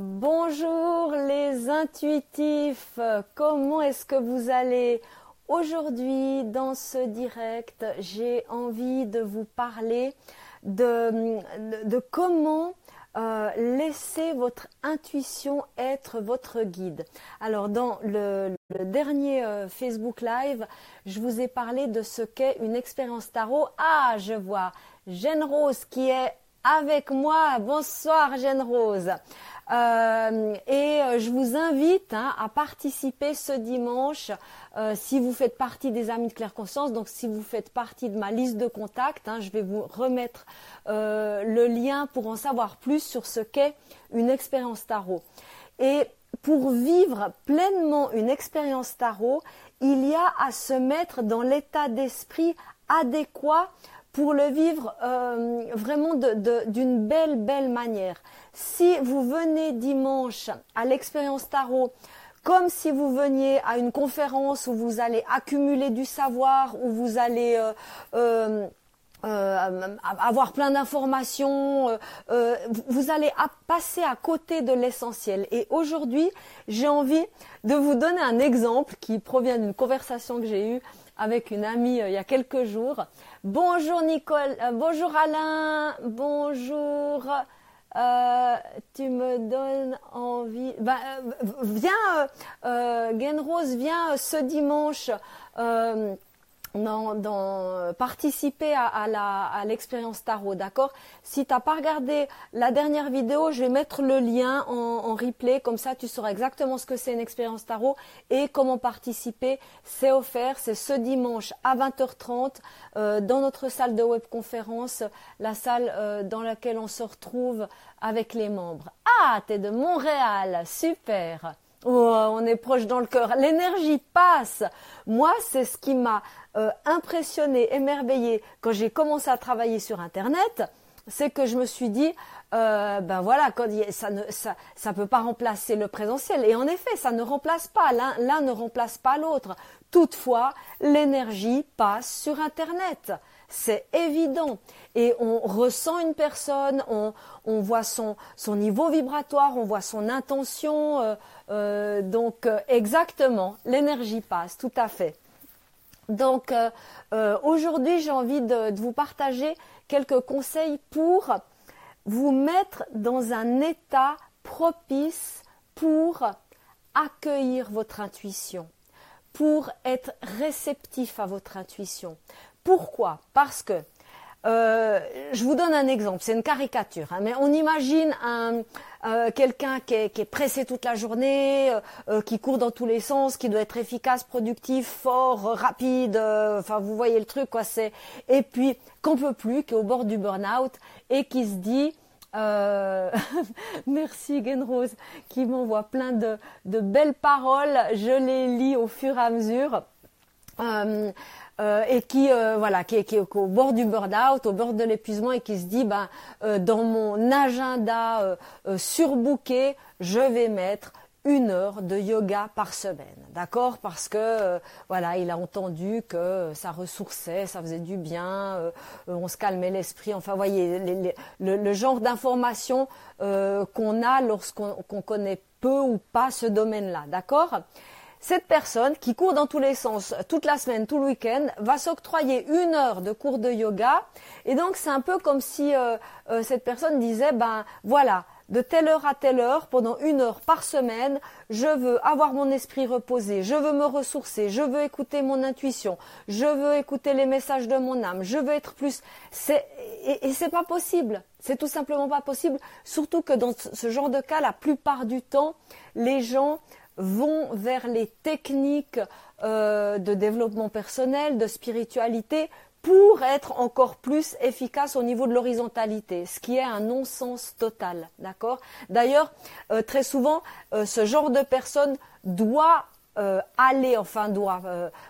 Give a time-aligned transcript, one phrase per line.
[0.00, 3.00] Bonjour les intuitifs,
[3.34, 5.02] comment est-ce que vous allez
[5.48, 10.14] Aujourd'hui dans ce direct, j'ai envie de vous parler
[10.62, 11.10] de,
[12.12, 12.74] comment
[13.16, 17.04] euh, laisser votre intuition être votre guide.
[17.40, 20.64] Alors dans le, dernier euh, Facebook Live,
[21.06, 23.66] je vous ai parlé de ce qu'est une expérience tarot.
[23.78, 24.70] Ah, je vois
[25.08, 27.58] Jeanne Rose qui est avec moi.
[27.58, 29.10] Bonsoir Jeanne Rose.
[29.70, 34.30] Euh, et euh, je vous invite hein, à participer ce dimanche
[34.78, 36.92] euh, si vous faites partie des Amis de Claire Conscience.
[36.92, 40.46] Donc si vous faites partie de ma liste de contacts, hein, je vais vous remettre
[40.86, 43.74] le lien pour en savoir plus sur ce qu'est
[44.12, 45.22] une expérience tarot.
[45.78, 46.02] Et
[46.42, 49.42] pour vivre pleinement une expérience tarot,
[49.80, 52.56] il y a à se mettre dans l'état d'esprit
[52.88, 53.70] adéquat
[54.12, 54.94] pour le vivre
[55.74, 58.16] vraiment d'une belle, belle manière.
[58.60, 61.92] Si vous venez dimanche à l'expérience tarot,
[62.42, 67.18] comme si vous veniez à une conférence où vous allez accumuler du savoir, où vous
[67.18, 67.72] allez euh,
[68.14, 68.66] euh,
[69.24, 71.96] euh, avoir plein d'informations,
[72.28, 73.30] vous allez
[73.68, 75.46] passer à côté de l'essentiel.
[75.52, 76.28] Et aujourd'hui,
[76.66, 77.26] j'ai envie
[77.62, 80.82] de vous donner un exemple qui provient d'une conversation que j'ai eue
[81.16, 83.04] avec une amie il y a quelques jours.
[83.44, 87.24] Bonjour Nicole, bonjour Alain, bonjour
[87.96, 88.56] euh,
[88.94, 90.74] tu me donnes envie.
[90.80, 91.90] Ben, euh, viens,
[92.64, 95.10] euh, Genrose, viens ce dimanche
[96.74, 100.92] dans, participer à, l'expérience tarot, d'accord?
[101.22, 105.60] Si tu n'as pas regardé la dernière vidéo, je vais mettre le lien en, replay,
[105.60, 107.96] comme ça tu sauras exactement ce que c'est une expérience tarot
[108.30, 109.58] et comment participer.
[109.84, 112.56] C'est offert, c'est ce dimanche à 20h30
[112.96, 115.02] euh, dans notre salle de webconférence,
[115.40, 117.66] la salle euh, dans laquelle on se retrouve
[118.00, 118.90] avec les membres.
[119.20, 121.90] Ah, tu es de Montréal, super Oh,
[122.30, 123.36] on est proche dans le cœur.
[123.36, 124.64] L'énergie passe.
[125.06, 126.22] Moi, c'est ce qui m'a
[126.56, 130.64] euh, impressionné, émerveillé quand j'ai commencé à travailler sur Internet.
[131.06, 132.12] C'est que je me suis dit,
[132.52, 133.50] euh, ben voilà,
[133.90, 136.44] ça ne ça, ça peut pas remplacer le présentiel.
[136.44, 137.92] Et en effet, ça ne remplace pas.
[138.18, 139.54] L'un ne remplace pas l'autre.
[139.90, 143.12] Toutefois, l'énergie passe sur Internet.
[143.48, 144.58] C'est évident.
[144.94, 147.14] Et on ressent une personne, on,
[147.46, 151.00] on voit son, son niveau vibratoire, on voit son intention.
[151.00, 151.14] Euh,
[151.50, 155.16] euh, donc euh, exactement, l'énergie passe, tout à fait.
[156.08, 156.54] Donc
[157.42, 159.54] aujourd'hui, j'ai envie de, vous partager
[159.88, 161.36] quelques conseils pour
[162.06, 165.42] vous mettre dans un état propice
[165.74, 166.26] pour
[166.94, 168.70] accueillir votre intuition,
[169.34, 172.16] pour être réceptif à votre intuition.
[172.64, 173.20] Pourquoi?
[173.34, 173.82] Parce que
[174.46, 175.00] euh,
[175.32, 178.14] je vous donne un exemple, c'est une caricature, hein, mais on imagine
[179.04, 181.72] euh, quelqu'un qui est, pressé toute la journée,
[182.08, 186.78] euh, qui court dans tous les sens, qui doit être efficace, productif, fort, rapide, enfin
[186.78, 187.92] vous voyez le truc quoi, c'est
[188.28, 190.72] et puis qu'on peut plus, qui est au bord du burn-out
[191.10, 191.92] et qui se dit
[193.88, 194.92] merci Genrose
[195.28, 199.82] qui m'envoie plein de, belles paroles, je les lis au fur et à mesure.
[201.88, 205.40] Et qui euh, voilà qui est, au bord du burn-out, au bord de l'épuisement et
[205.40, 206.08] qui se dit ben
[206.44, 208.36] euh, dans mon agenda
[208.76, 210.92] surbooké, je vais mettre
[211.24, 213.78] une heure de yoga par semaine, d'accord?
[213.78, 218.72] Parce que voilà, il a entendu que ça ressourçait, ça faisait du bien,
[219.08, 220.14] on se calmait l'esprit.
[220.14, 220.80] Enfin, voyez
[221.40, 227.60] le, genre d'information qu'on a lorsqu'on connaît peu ou pas ce domaine-là, d'accord?
[228.20, 231.78] Cette personne qui court dans tous les sens toute la semaine, tout le week-end, va
[231.78, 234.02] s'octroyer une heure de cours de yoga.
[234.44, 235.96] Et donc c'est un peu comme si euh,
[236.30, 240.40] euh, cette personne disait, ben voilà, de telle heure à telle heure, pendant une heure
[240.40, 241.20] par semaine,
[241.50, 245.98] je veux avoir mon esprit reposé, je veux me ressourcer, je veux écouter mon intuition,
[246.28, 249.02] je veux écouter les messages de mon âme, je veux être plus.
[249.50, 251.22] Et, et c'est pas possible.
[251.40, 252.58] C'est tout simplement pas possible.
[252.84, 255.54] Surtout que dans ce genre de cas, la plupart du temps,
[255.94, 256.58] les gens
[256.98, 259.00] vont vers les techniques
[259.44, 262.50] euh, de développement personnel, de spiritualité,
[262.82, 268.08] pour être encore plus efficace au niveau de l'horizontalité, ce qui est un non-sens total,
[268.18, 268.58] d'accord?
[268.88, 269.32] D'ailleurs,
[269.72, 270.42] euh, très souvent,
[270.74, 272.84] euh, ce genre de personne doit
[273.56, 274.60] aller, enfin doit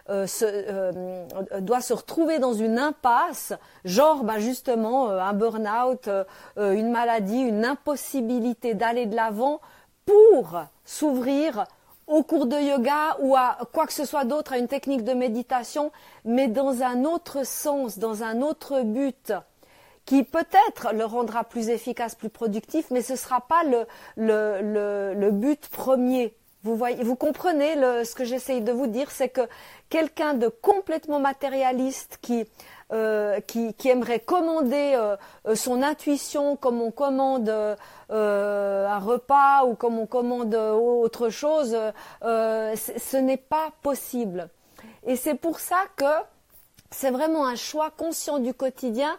[0.08, 3.52] se, doit se retrouver dans une impasse,
[3.85, 6.08] genre bah, justement un burn-out,
[6.56, 9.61] une maladie, une impossibilité d'aller de l'avant
[10.06, 11.67] pour s'ouvrir
[12.08, 15.12] au cours de yoga ou à quoi que ce soit d'autre, à une technique de
[15.12, 15.93] méditation,
[16.25, 19.32] mais dans un autre sens, dans un autre but,
[20.08, 25.31] qui peut-être le rendra plus efficace, plus productif, mais ce ne sera pas le, le,
[25.31, 26.34] but premier.
[26.64, 27.75] Vous voyez, vous comprenez
[28.05, 29.43] ce que j'essaye de vous dire, c'est que
[29.88, 32.46] quelqu'un de complètement matérialiste qui
[32.90, 35.14] euh, qui, aimerait commander euh,
[35.46, 37.50] euh, son intuition comme on commande
[38.08, 41.76] un repas ou comme on commande autre chose,
[42.22, 44.49] ce n'est pas possible.
[45.06, 46.04] Et c'est pour ça que
[46.90, 49.19] c'est vraiment un choix conscient du quotidien.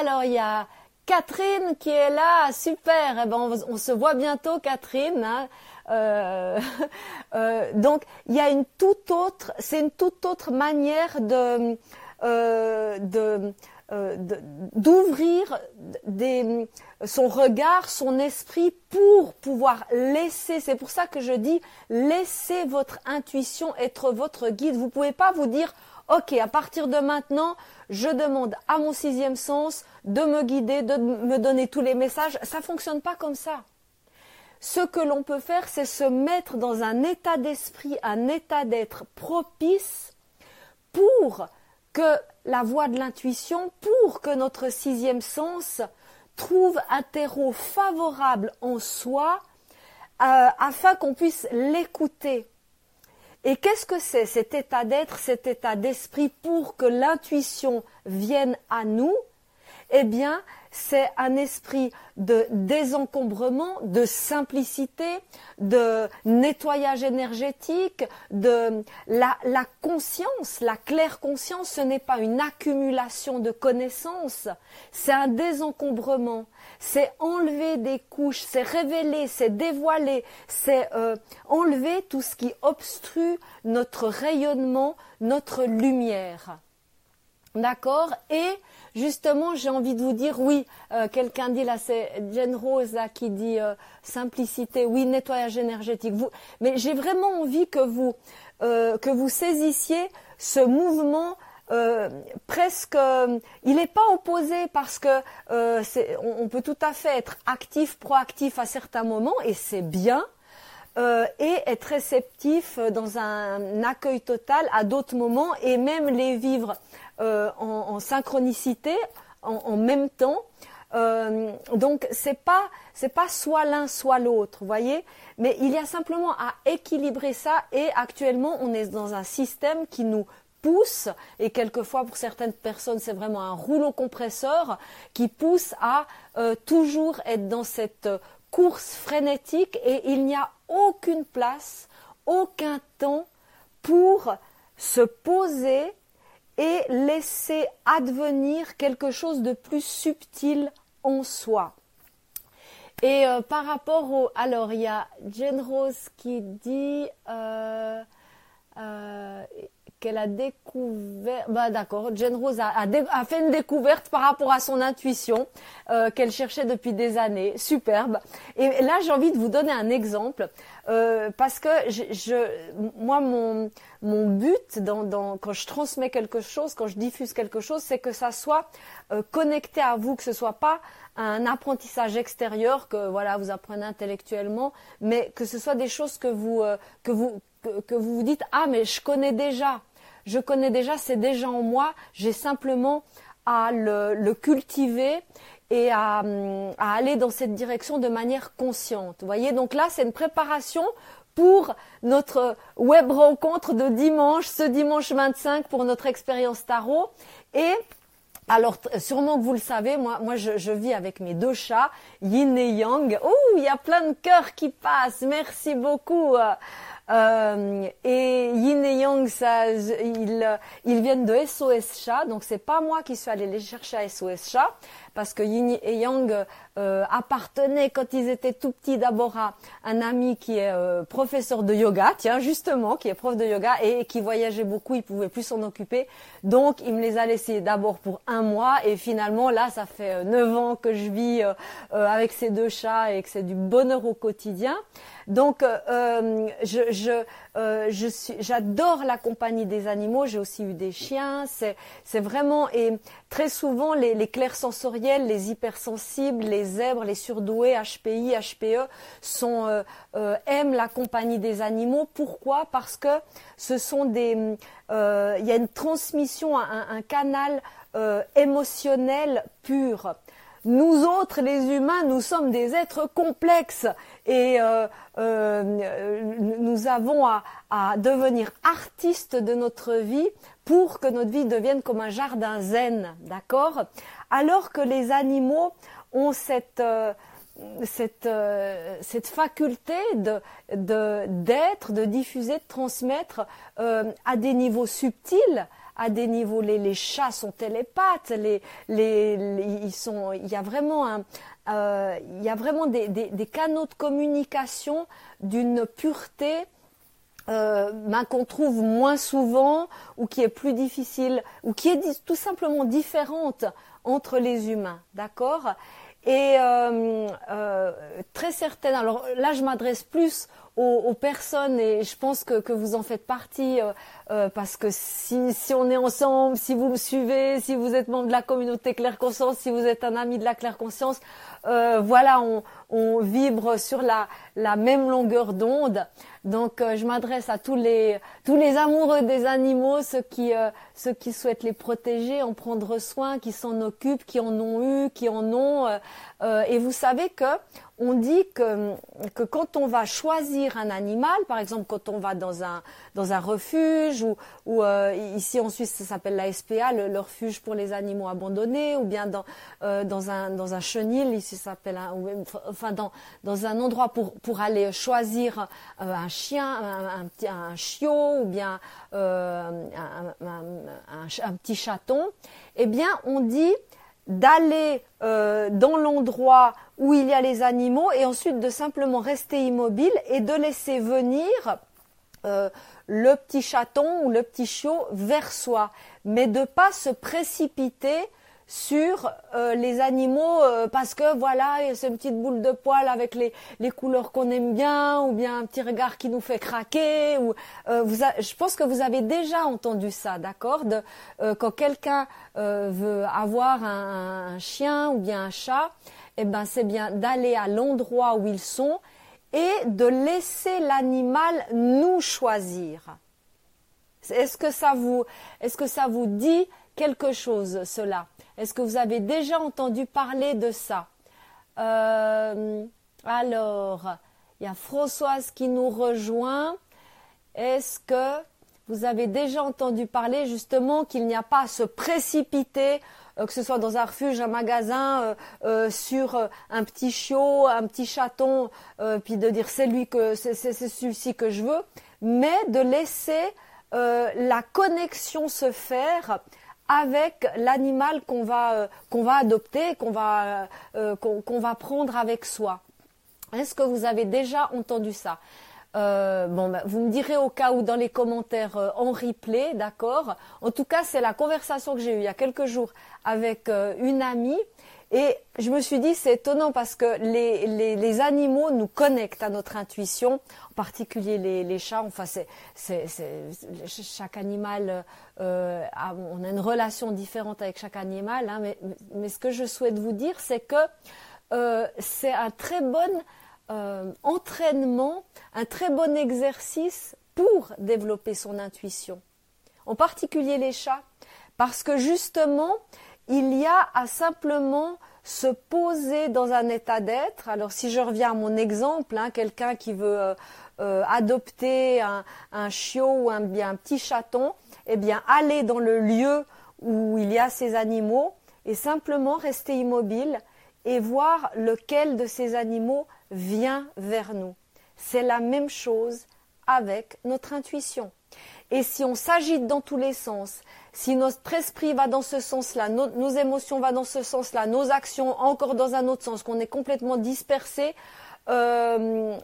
[0.00, 0.66] Alors il y a
[1.04, 3.20] Catherine qui est là, super.
[3.22, 5.22] Eh ben on, se voit bientôt, Catherine.
[5.22, 5.48] Hein.
[5.92, 6.58] Euh,
[7.34, 11.78] euh, donc il y a une toute autre, c'est une toute autre manière de
[12.24, 12.98] euh,
[14.74, 15.60] d'ouvrir
[17.04, 20.60] son regard, son esprit pour pouvoir laisser.
[20.60, 21.60] C'est pour ça que je dis
[21.90, 24.76] laissez votre intuition être votre guide.
[24.76, 25.74] Vous pouvez pas vous dire
[26.08, 27.54] ok à partir de maintenant
[27.90, 32.38] je demande à mon sixième sens de me guider, de me donner tous les messages.
[32.44, 33.62] Ça fonctionne pas comme ça.
[34.64, 39.04] Ce que l'on peut faire, c'est se mettre dans un état d'esprit, un état d'être
[39.16, 40.12] propice
[40.92, 41.48] pour
[41.92, 45.82] que la voie de l'intuition, pour que notre sixième sens
[46.36, 49.40] trouve un terreau favorable en soi,
[50.22, 52.46] euh, afin qu'on puisse l'écouter.
[53.42, 58.84] Et qu'est-ce que c'est cet état d'être, cet état d'esprit pour que l'intuition vienne à
[58.84, 59.16] nous?
[59.90, 60.40] Eh bien,
[60.72, 65.04] c'est un esprit de désencombrement, de simplicité,
[65.58, 69.36] de nettoyage énergétique, de la,
[69.82, 74.48] conscience, la claire conscience, ce n'est pas une accumulation de connaissances,
[74.90, 76.46] c'est un désencombrement,
[76.80, 81.16] c'est enlever des couches, c'est révéler, c'est dévoiler, c'est euh,
[81.48, 86.58] enlever tout ce qui obstrue notre rayonnement, notre lumière.
[87.54, 88.14] D'accord?
[88.30, 88.58] Et
[88.94, 93.30] justement, j'ai envie de vous dire, oui, euh, quelqu'un dit là, c'est Jen Rose qui
[93.30, 96.12] dit euh, simplicité, oui, nettoyage énergétique.
[96.12, 96.30] Vous,
[96.60, 98.14] mais j'ai vraiment envie que vous
[98.62, 100.08] euh, que vous saisissiez
[100.38, 101.36] ce mouvement.
[102.46, 102.98] presque,
[103.62, 108.66] il n'est pas opposé parce que on, peut tout à fait être actif, proactif à
[108.66, 110.22] certains moments et c'est bien,
[110.98, 116.76] et être réceptif dans un accueil total à d'autres moments et même les vivre
[117.22, 118.96] euh, en, synchronicité,
[119.42, 120.42] en, même temps.
[120.94, 125.04] Euh, donc c'est pas c'est pas soit l'un soit l'autre, voyez.
[125.38, 127.64] Mais il y a simplement à équilibrer ça.
[127.70, 130.26] Et actuellement, on est dans un système qui nous
[130.62, 131.08] pousse,
[131.38, 134.78] et quelquefois pour certaines personnes c'est vraiment un rouleau compresseur
[135.12, 136.06] qui pousse à
[136.38, 138.08] euh, toujours être dans cette
[138.50, 141.88] course frénétique et il n'y a aucune place,
[142.26, 143.26] aucun temps
[143.82, 144.34] pour
[144.76, 145.92] se poser
[146.58, 150.70] et laisser advenir quelque chose de plus subtil
[151.02, 151.74] en soi.
[153.02, 154.30] Et euh, par rapport au...
[154.34, 157.08] Alors, il y a Jane Rose qui dit...
[157.28, 158.02] Euh,
[158.78, 159.44] euh,
[160.02, 161.48] qu'elle a découvert.
[161.48, 165.46] Bah d'accord, Jane Rose a, a, fait une découverte par rapport à son intuition
[165.90, 167.56] euh, qu'elle cherchait depuis des années.
[167.56, 168.18] Superbe.
[168.56, 170.48] Et là, j'ai envie de vous donner un exemple
[170.88, 172.34] euh, parce que je,
[172.96, 173.70] moi, mon
[174.04, 174.80] mon but
[175.40, 178.68] quand je transmets quelque chose, quand je diffuse quelque chose, c'est que ça soit
[179.12, 180.80] euh, connecté à vous, que ce soit pas
[181.14, 186.26] un apprentissage extérieur que voilà vous apprenez intellectuellement, mais que ce soit des choses que
[186.26, 186.64] vous
[187.04, 187.40] que vous
[187.86, 189.80] que vous vous dites ah mais je connais déjà
[190.26, 193.02] je connais déjà, c'est déjà en moi, j'ai simplement
[193.46, 195.20] à le, cultiver
[195.70, 196.22] et à,
[196.78, 199.16] à, aller dans cette direction de manière consciente.
[199.20, 200.84] Vous voyez, donc là, c'est une préparation
[201.34, 207.10] pour notre web rencontre de dimanche, ce dimanche 25 pour notre expérience tarot.
[207.54, 207.72] Et
[208.48, 211.90] alors, sûrement que vous le savez, moi, moi je, je, vis avec mes deux chats,
[212.20, 213.18] Yin et Yang.
[213.22, 215.22] Oh, il y a plein de cœurs qui passent.
[215.22, 216.36] Merci beaucoup.
[217.12, 222.80] Euh, et Yin et Yang, ça, ils, ils viennent de SOS Chat, donc c'est pas
[222.80, 224.74] moi qui suis allée les chercher à SOS Chat,
[225.14, 226.46] parce que Yin et Yang
[226.78, 229.54] euh, appartenaient quand ils étaient tout petits d'abord à
[229.84, 233.72] un ami qui est euh, professeur de yoga, tiens justement, qui est prof de yoga
[233.82, 236.06] et, qui voyageait beaucoup, il pouvait plus s'en occuper,
[236.44, 240.24] donc il me les a laissés d'abord pour un mois et finalement là ça fait
[240.24, 241.42] neuf ans que je vis
[241.90, 244.76] avec ces deux chats et que c'est du bonheur au quotidien.
[245.26, 248.06] Donc, euh, je, je, euh, je
[248.40, 250.26] j'adore la compagnie des animaux.
[250.26, 251.44] J'ai aussi eu des chiens.
[251.46, 257.74] C'est, vraiment et très souvent les, les clairs sensoriels, les hypersensibles, les zèbres, les surdoués,
[257.74, 258.88] HPI, HPE,
[259.20, 259.82] sont euh,
[260.16, 262.08] euh, aiment la compagnie des animaux.
[262.14, 262.66] Pourquoi?
[262.72, 263.20] Parce que
[263.56, 264.56] ce sont des,
[264.90, 267.62] euh, il y a une transmission, un, un canal
[268.36, 270.14] émotionnel pur.
[270.64, 273.86] Nous autres, les humains, nous sommes des êtres complexes.
[274.26, 274.86] Et euh,
[275.18, 277.42] euh, nous avons à,
[277.96, 280.28] devenir artistes de notre vie
[280.64, 283.84] pour que notre vie devienne comme un jardin zen, d'accord?
[284.30, 285.72] Alors que les animaux
[286.12, 287.12] ont cette euh,
[287.84, 288.28] cette,
[289.02, 289.92] cette faculté
[290.72, 297.52] d'être, de diffuser, de transmettre à des niveaux subtils, à des niveaux les, chats sont
[297.52, 301.24] télépathes, il y a vraiment
[301.68, 302.18] euh,
[302.88, 305.06] des, canaux de communication
[305.40, 306.64] d'une pureté
[307.48, 312.36] euh, ben, qu'on trouve moins souvent ou qui est plus difficile ou qui est tout
[312.36, 313.64] simplement différente
[314.04, 315.74] entre les humains, d'accord?
[316.24, 317.28] Et euh,
[318.32, 320.46] très certaines, alors là je m'adresse plus
[320.76, 323.92] aux, aux, personnes et je pense que, que vous en faites partie euh,
[324.30, 328.08] euh parce que si, si on est ensemble, si vous me suivez, si vous êtes
[328.08, 331.20] membre de la communauté Claire Conscience, si vous êtes un ami de la Claire Conscience,
[331.66, 336.06] euh, voilà, on, on, vibre sur la, la même longueur d'onde.
[336.44, 340.52] Donc euh, je m'adresse à tous les tous les amoureux des animaux, ceux qui
[340.94, 345.10] ceux qui souhaitent les protéger, en prendre soin, qui s'en occupent, qui en ont eu,
[345.10, 345.86] qui en ont.
[346.66, 347.44] et vous savez que
[348.02, 348.94] on dit que,
[349.44, 352.82] quand on va choisir un animal, par exemple quand on va dans un,
[353.16, 354.24] un refuge,
[354.66, 358.96] ou, euh, ici en Suisse ça s'appelle la SPA, le, refuge pour les animaux abandonnés,
[358.96, 359.44] ou bien dans,
[359.82, 361.98] euh, dans, un, un chenil, ici ça s'appelle,
[362.68, 363.12] enfin dans,
[363.44, 365.68] dans un endroit pour, aller choisir
[366.00, 368.80] euh, un chien, un, un, un, chiot, ou bien
[369.12, 369.72] un,
[370.40, 372.28] un, petit chaton,
[372.76, 373.74] eh bien on dit
[374.26, 379.64] d'aller euh, dans l'endroit où il y a les animaux et ensuite de simplement rester
[379.64, 381.48] immobile et de laisser venir
[382.44, 382.70] euh,
[383.06, 385.90] le petit chaton ou le petit chiot vers soi,
[386.24, 388.18] mais de pas se précipiter
[388.66, 392.72] sur euh, les animaux euh, parce que voilà, il y a cette petite boule de
[392.72, 396.40] poil avec les, les couleurs qu'on aime bien ou bien un petit regard qui nous
[396.40, 397.38] fait craquer.
[397.38, 397.54] Ou,
[397.88, 400.82] euh, vous je pense que vous avez déjà entendu ça, d'accord
[401.58, 405.90] Quand quelqu'un veut avoir un, un, chien ou bien un chat,
[406.36, 409.00] eh ben c'est bien d'aller à l'endroit où ils sont
[409.52, 413.18] et de laisser l'animal nous choisir.
[414.30, 415.24] Est-ce que ça vous,
[415.60, 420.54] est-ce que ça vous dit quelque chose, cela Est-ce que vous avez déjà entendu parler
[420.54, 421.08] de ça?
[421.78, 422.84] Euh,
[423.24, 424.16] Alors,
[424.60, 426.76] il y a Françoise qui nous rejoint.
[427.54, 428.42] Est-ce que
[428.88, 433.00] vous avez déjà entendu parler justement qu'il n'y a pas à se précipiter,
[433.38, 435.34] euh, que ce soit dans un refuge, un magasin,
[435.64, 438.70] euh, sur un petit chiot, un petit chaton,
[439.24, 441.82] puis de dire c'est lui c'est celui-ci que je veux,
[442.20, 443.54] mais de laisser
[443.92, 446.40] la connexion se faire
[446.88, 452.80] avec l'animal qu'on va, euh, adopter, qu'on va, euh, euh, qu'on va prendre avec soi.
[453.52, 455.38] Est-ce que vous avez déjà entendu ça?
[455.94, 460.36] Bon, ben, vous me direz au cas où dans les commentaires en replay, d'accord?
[460.62, 462.90] En tout cas, c'est la conversation que j'ai eue il y a quelques jours
[463.26, 464.58] avec une amie
[465.14, 469.76] et je me suis dit, c'est étonnant parce que les, animaux nous connectent à notre
[469.76, 470.40] intuition,
[470.70, 472.02] en particulier les, chats.
[472.02, 473.06] Enfin, c'est,
[473.86, 475.04] chaque animal,
[475.38, 475.84] euh,
[476.32, 478.48] on a une relation différente avec chaque animal.
[478.48, 478.78] Hein, mais,
[479.14, 480.76] mais, ce que je souhaite vous dire, c'est que
[481.52, 483.22] euh, c'est un très bon
[483.70, 489.20] euh, entraînement, un très bon exercice pour développer son intuition.
[489.84, 491.02] En particulier les chats,
[491.58, 492.76] parce que justement,
[493.28, 497.48] il y a à simplement se poser dans un état d'être.
[497.48, 500.34] Alors si je reviens à mon exemple, hein, quelqu'un qui veut euh,
[500.80, 502.24] euh, adopter un,
[502.70, 504.52] chiot ou un, un, petit chaton,
[504.86, 506.44] eh bien aller dans le lieu
[506.80, 510.38] où il y a ces animaux et simplement rester immobile
[510.84, 514.54] et voir lequel de ces animaux vient vers nous.
[514.96, 516.26] C'est la même chose
[516.66, 518.10] avec notre intuition.
[518.70, 522.88] Et si on s'agite dans tous les sens, si notre esprit va dans ce sens-là,
[522.88, 526.66] nos, émotions vont dans ce sens-là, nos actions encore dans un autre sens, qu'on est
[526.66, 527.94] complètement dispersé,
[528.48, 529.36] euh,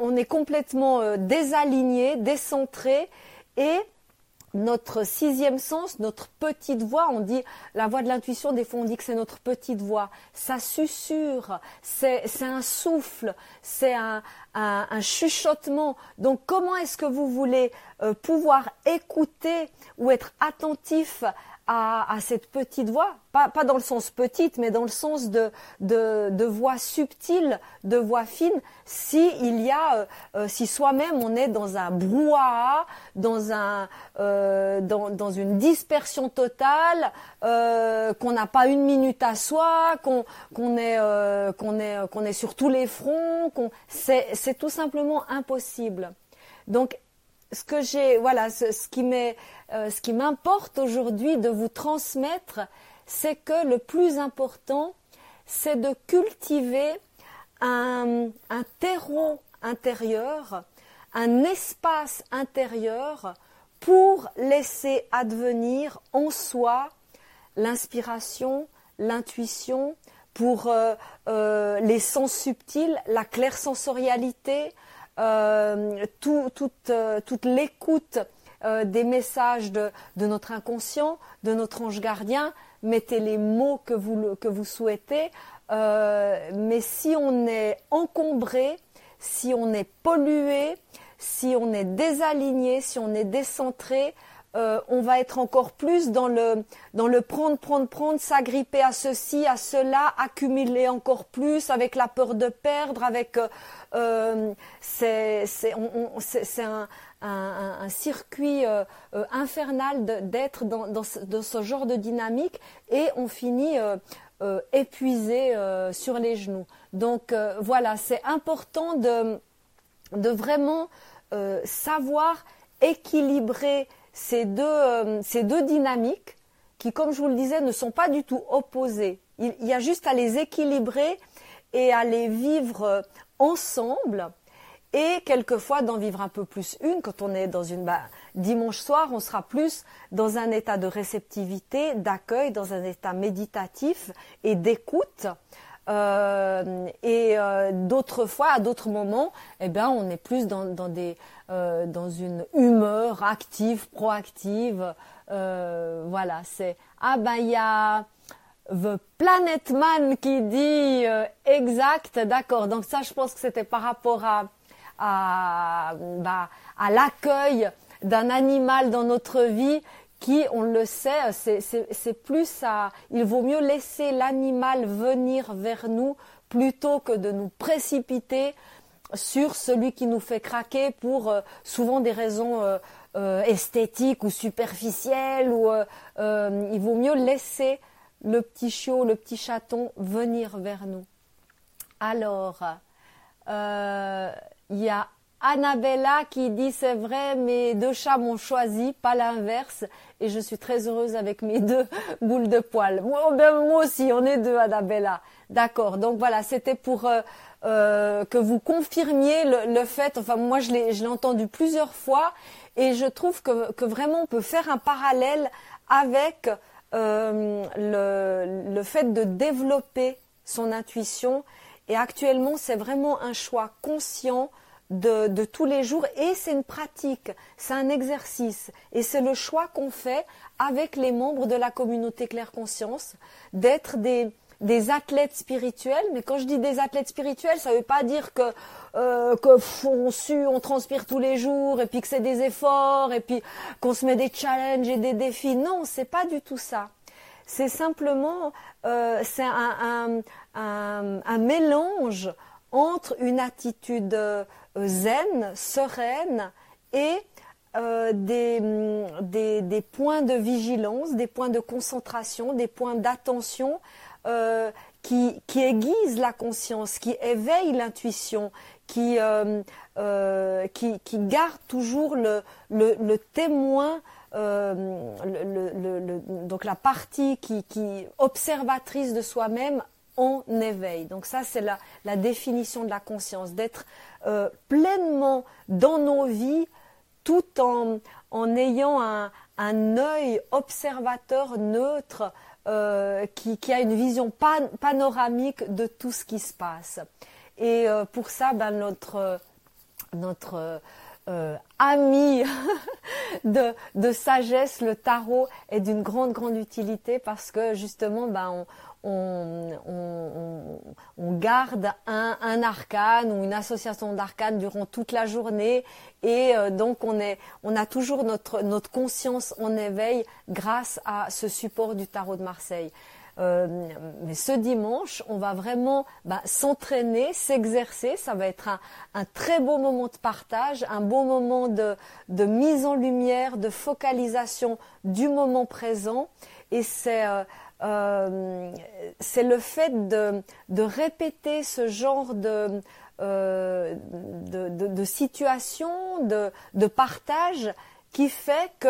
[0.00, 3.08] on est complètement euh, désaligné, décentré,
[3.56, 3.78] et
[4.56, 7.42] notre sixième sens, notre petite voix, on dit
[7.74, 11.60] la voix de l'intuition, des fois on dit que c'est notre petite voix, ça susurre,
[11.82, 14.22] c'est un souffle, c'est un,
[15.00, 15.96] chuchotement.
[16.18, 17.70] Donc comment est-ce que vous voulez
[18.02, 21.24] euh, pouvoir écouter ou être attentif
[21.66, 25.50] à, cette petite voix, pas, pas, dans le sens petite, mais dans le sens de,
[25.80, 30.06] de, de voix subtile, de voix fine, si il y a, euh,
[30.36, 33.88] euh, si soi-même on est dans un brouhaha, dans un,
[34.20, 40.76] euh, dans, dans, une dispersion totale, qu'on n'a pas une minute à soi, qu'on qu'on
[40.76, 40.98] est,
[41.58, 46.12] qu'on est, qu'on est sur tous les fronts, qu'on, c'est, c'est tout simplement impossible.
[46.68, 46.98] Donc
[47.52, 49.36] ce que j'ai, voilà, ce, qui m'est,
[49.72, 52.60] euh, ce qui m'importe aujourd'hui de vous transmettre,
[53.06, 54.94] c'est que le plus important,
[55.46, 56.92] c'est de cultiver
[57.60, 60.64] un, un terreau intérieur,
[61.14, 63.34] un espace intérieur
[63.80, 66.88] pour laisser advenir en soi
[67.56, 69.96] l'inspiration, l'intuition,
[70.34, 70.94] pour euh,
[71.28, 74.74] euh, les sens subtils, la clairsensorialité,
[75.18, 78.18] euh, toute, euh, toute l'écoute
[78.64, 82.52] euh, des messages de, notre inconscient, de notre ange gardien.
[82.82, 85.30] Mettez les mots que vous souhaitez.
[85.70, 88.76] mais si on est encombré,
[89.18, 90.74] si on est pollué,
[91.18, 94.14] si on est désaligné, si on est décentré,
[94.56, 98.92] euh, on va être encore plus dans le, dans le prendre, prendre, prendre, s'agripper à
[98.92, 103.48] ceci, à cela, accumuler encore plus avec la peur de perdre, avec euh,
[103.94, 105.44] euh c'est
[106.62, 108.64] un, circuit
[109.32, 112.60] infernal d'être dans, ce, genre de dynamique
[112.90, 113.76] et on finit
[114.72, 115.54] épuisé
[115.92, 116.66] sur les genoux.
[116.92, 119.40] Donc voilà, c'est important de
[120.12, 120.88] vraiment
[121.64, 122.44] savoir
[122.80, 126.36] équilibrer ces deux, euh, ces deux dynamiques
[126.78, 129.20] qui, comme je vous le disais, ne sont pas du tout opposées.
[129.38, 131.20] Il, y a juste à les équilibrer
[131.74, 133.02] et à les vivre euh,
[133.38, 134.32] ensemble
[134.94, 138.00] et quelquefois d'en vivre un peu plus une quand on est dans une bah,
[138.34, 144.12] dimanche soir on sera plus dans un état de réceptivité d'accueil dans un état méditatif
[144.44, 145.26] et d'écoute
[145.88, 150.88] euh, et euh, d'autres fois, à d'autres moments, eh ben, on est plus dans, dans,
[150.88, 151.16] des,
[151.50, 154.94] euh, dans une humeur active, proactive.
[155.28, 158.04] Voilà, c'est ah ben il y a
[158.70, 161.04] The Planet Man qui dit
[161.44, 162.68] exact, d'accord.
[162.68, 164.44] Donc ça, je pense que c'était par rapport à
[164.98, 167.70] à, bah, à l'accueil
[168.02, 169.80] d'un animal dans notre vie
[170.20, 176.16] qui, on le sait, c'est plus à, il vaut mieux laisser l'animal venir vers nous
[176.48, 178.54] plutôt que de nous précipiter
[179.14, 182.78] sur celui qui nous fait craquer pour euh, souvent des raisons euh,
[183.16, 187.80] euh, esthétiques ou superficielles il vaut mieux laisser
[188.24, 191.04] le petit chiot, le petit chaton venir vers nous.
[192.00, 192.58] Alors,
[193.46, 195.06] il y a
[195.52, 199.84] Annabella qui dit c'est vrai, mes deux chats m'ont choisi, pas l'inverse,
[200.20, 201.86] et je suis très heureuse avec mes deux
[202.20, 203.00] boules de poils.
[203.02, 205.20] Moi, ben, moi aussi, on est deux, Annabella.
[205.50, 205.98] D'accord.
[205.98, 207.20] Donc voilà, c'était pour euh,
[207.64, 210.18] euh, que vous confirmiez le, fait.
[210.18, 212.32] Enfin, moi, je l'ai, entendu plusieurs fois,
[212.76, 215.50] et je trouve que, que, vraiment on peut faire un parallèle
[215.88, 216.50] avec
[216.94, 221.44] euh, le, le fait de développer son intuition.
[221.88, 224.50] Et actuellement, c'est vraiment un choix conscient
[224.90, 229.68] de, tous les jours et c'est une pratique, c'est un exercice et c'est le choix
[229.68, 230.24] qu'on fait
[230.58, 233.14] avec les membres de la communauté Claire Conscience
[233.52, 237.82] d'être des, des athlètes spirituels, mais quand je dis des athlètes spirituels, ça ne veut
[237.82, 238.52] pas dire que
[238.94, 239.36] euh,
[239.84, 243.42] on sue, on transpire tous les jours, et puis que c'est des efforts, et puis
[243.80, 245.56] qu'on se met des challenges et des défis.
[245.56, 246.88] Non, c'est pas du tout ça.
[247.44, 248.52] C'est simplement,
[248.84, 250.22] euh, c'est un,
[250.54, 252.32] un, un, mélange
[252.72, 254.44] entre une attitude euh,
[254.84, 256.52] zen, sereine
[256.92, 257.16] et
[257.76, 263.80] euh, des, points de vigilance, des points de concentration, des points d'attention
[264.26, 264.70] euh,
[265.02, 268.50] qui, aiguisent la conscience, qui éveillent l'intuition,
[268.86, 269.82] qui, gardent
[271.68, 274.00] toujours le, témoin,
[276.44, 279.82] donc la partie qui observatrice de soi-même
[280.16, 281.06] en éveil.
[281.06, 283.84] Donc ça, c'est la, définition de la conscience, d'être
[284.26, 286.66] euh, pleinement dans nos vies
[287.24, 287.98] tout en,
[288.30, 289.30] en ayant un,
[289.98, 292.32] œil observateur neutre
[292.68, 294.30] euh, qui, a une vision
[294.80, 297.00] panoramique de tout ce qui se passe.
[297.58, 299.40] Et euh, pour ça, ben, notre,
[300.14, 300.80] notre
[301.78, 302.44] ami
[303.44, 308.66] de, de, sagesse, le tarot est d'une grande, grande utilité parce que justement, ben, on,
[309.04, 310.58] on,
[311.18, 315.84] garde un, arcane ou une association d'arcanes durant toute la journée
[316.22, 321.28] et euh, donc on, est, on a toujours notre, notre conscience en éveil grâce à
[321.30, 322.90] ce support du tarot de Marseille.
[323.38, 323.88] Euh,
[324.22, 328.16] mais ce dimanche, on va vraiment bah, s'entraîner, s'exercer.
[328.16, 328.68] Ça va être
[329.12, 331.96] un, très beau moment de partage, un beau moment de,
[332.28, 336.28] de mise en lumière, de focalisation du moment présent.
[336.70, 337.44] Et c'est euh,
[337.82, 338.72] euh,
[339.20, 340.42] c'est le fait de,
[340.82, 342.80] répéter ce genre de,
[343.20, 343.94] euh,
[345.04, 347.72] situation, de partage
[348.12, 348.88] qui fait que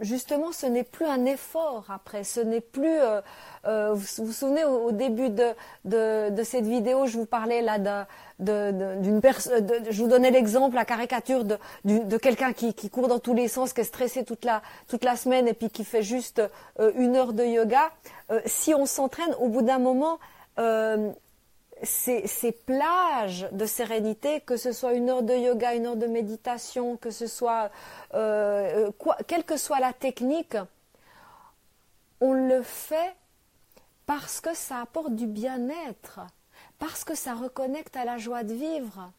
[0.00, 2.98] justement ce n'est plus un effort après, ce n'est plus...
[3.00, 3.20] Euh,
[3.66, 5.54] euh vous, vous souvenez au, début de,
[5.84, 8.06] de, cette vidéo, je vous parlais là
[8.38, 13.18] d'une personne, je vous donnais l'exemple, la caricature de, de quelqu'un qui, qui, court dans
[13.18, 16.02] tous les sens, qui est stressé toute la, toute la semaine et puis qui fait
[16.02, 16.42] juste
[16.80, 17.90] euh, une heure de yoga.
[18.46, 20.18] Si on s'entraîne, au bout d'un moment,
[21.84, 26.96] ces, plages de sérénité, que ce soit une heure de yoga, une heure de méditation,
[26.96, 27.70] que ce soit
[28.14, 30.56] euh, quoi, quelle que soit la technique,
[32.20, 33.14] on le fait
[34.06, 36.20] parce que ça apporte du bien-être,
[36.78, 39.10] parce que ça reconnecte à la joie de vivre,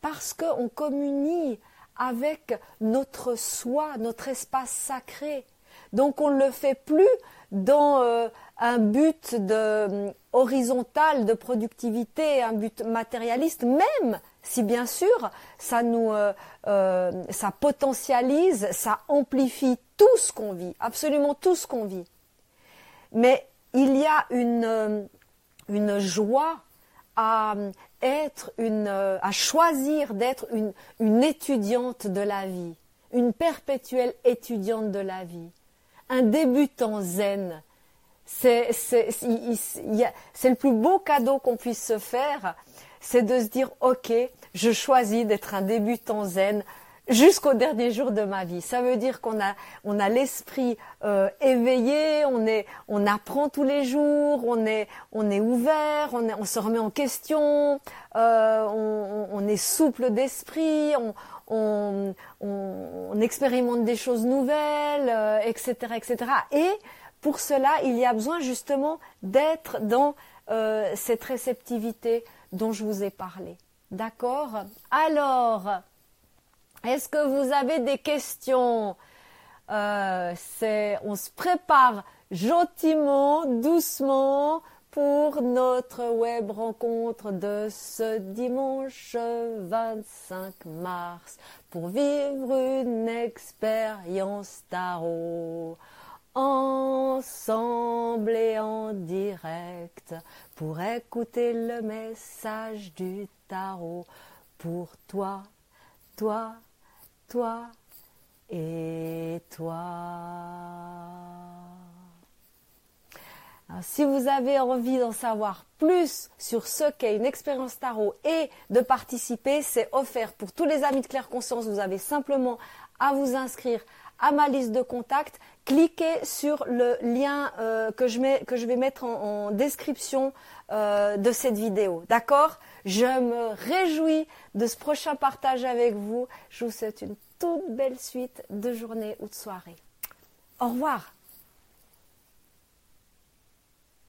[0.00, 1.58] parce qu'on communie
[1.96, 5.46] avec notre soi, notre espace sacré.
[5.92, 7.08] Donc on ne le fait plus
[7.52, 15.30] dans euh, un but euh, horizontal de productivité, un but matérialiste, même si bien sûr
[15.58, 21.84] ça nous euh, ça potentialise, ça amplifie tout ce qu'on vit, absolument tout ce qu'on
[21.84, 22.04] vit.
[23.12, 25.08] Mais il y a une,
[25.68, 26.56] une joie
[27.16, 27.54] à
[28.02, 32.74] être une, à choisir d'être une, une étudiante de la vie,
[33.12, 35.50] une perpétuelle étudiante de la vie
[36.08, 37.62] un débutant zen.
[38.26, 38.68] C'est
[40.44, 42.54] le plus beau cadeau qu'on puisse se faire,
[43.00, 44.12] c'est de se dire, OK,
[44.54, 46.64] je choisis d'être un débutant zen
[47.08, 48.60] jusqu'au dernier jour de ma vie.
[48.60, 53.64] Ça veut dire qu'on a, on a l'esprit euh, éveillé, on, est, on apprend tous
[53.64, 57.80] les jours, on est, on est ouvert, on, se remet en question,
[58.16, 58.66] euh,
[59.32, 66.16] on, est souple d'esprit, on, on, expérimente des choses nouvelles, etc., euh, etc.
[66.52, 66.70] Et
[67.24, 70.14] pour cela, il y a besoin justement d'être dans
[70.50, 73.56] euh, cette réceptivité dont je vous ai parlé.
[73.90, 74.50] D'accord?
[74.90, 75.80] Alors,
[76.86, 78.94] est-ce que vous avez des questions?
[79.70, 80.34] Euh,
[81.02, 84.60] On se prépare gentiment, doucement
[84.90, 91.38] pour notre web rencontre de ce dimanche 25 mars
[91.70, 95.78] pour vivre une expérience tarot
[96.34, 100.14] ensemble et en direct
[100.56, 104.06] pour écouter le message du tarot
[104.58, 105.42] pour toi,
[106.16, 106.54] toi,
[107.28, 107.66] toi
[108.50, 110.44] et toi
[113.82, 118.80] si vous avez envie d'en savoir plus sur ce qu'est une expérience tarot et de
[118.80, 121.66] participer, c'est offert pour tous les amis de Claire Conscience.
[121.66, 122.58] Vous avez simplement
[123.00, 123.80] à vous inscrire
[124.24, 125.38] à ma liste de contacts.
[125.66, 130.32] Cliquez sur le lien euh, que, je vais mettre en, description
[130.72, 132.04] euh, de cette vidéo.
[132.08, 132.58] D'accord?
[132.86, 136.26] Je me réjouis de ce prochain partage avec vous.
[136.48, 139.76] Je vous souhaite une toute belle suite de journée ou de soirée.
[140.60, 141.13] Au revoir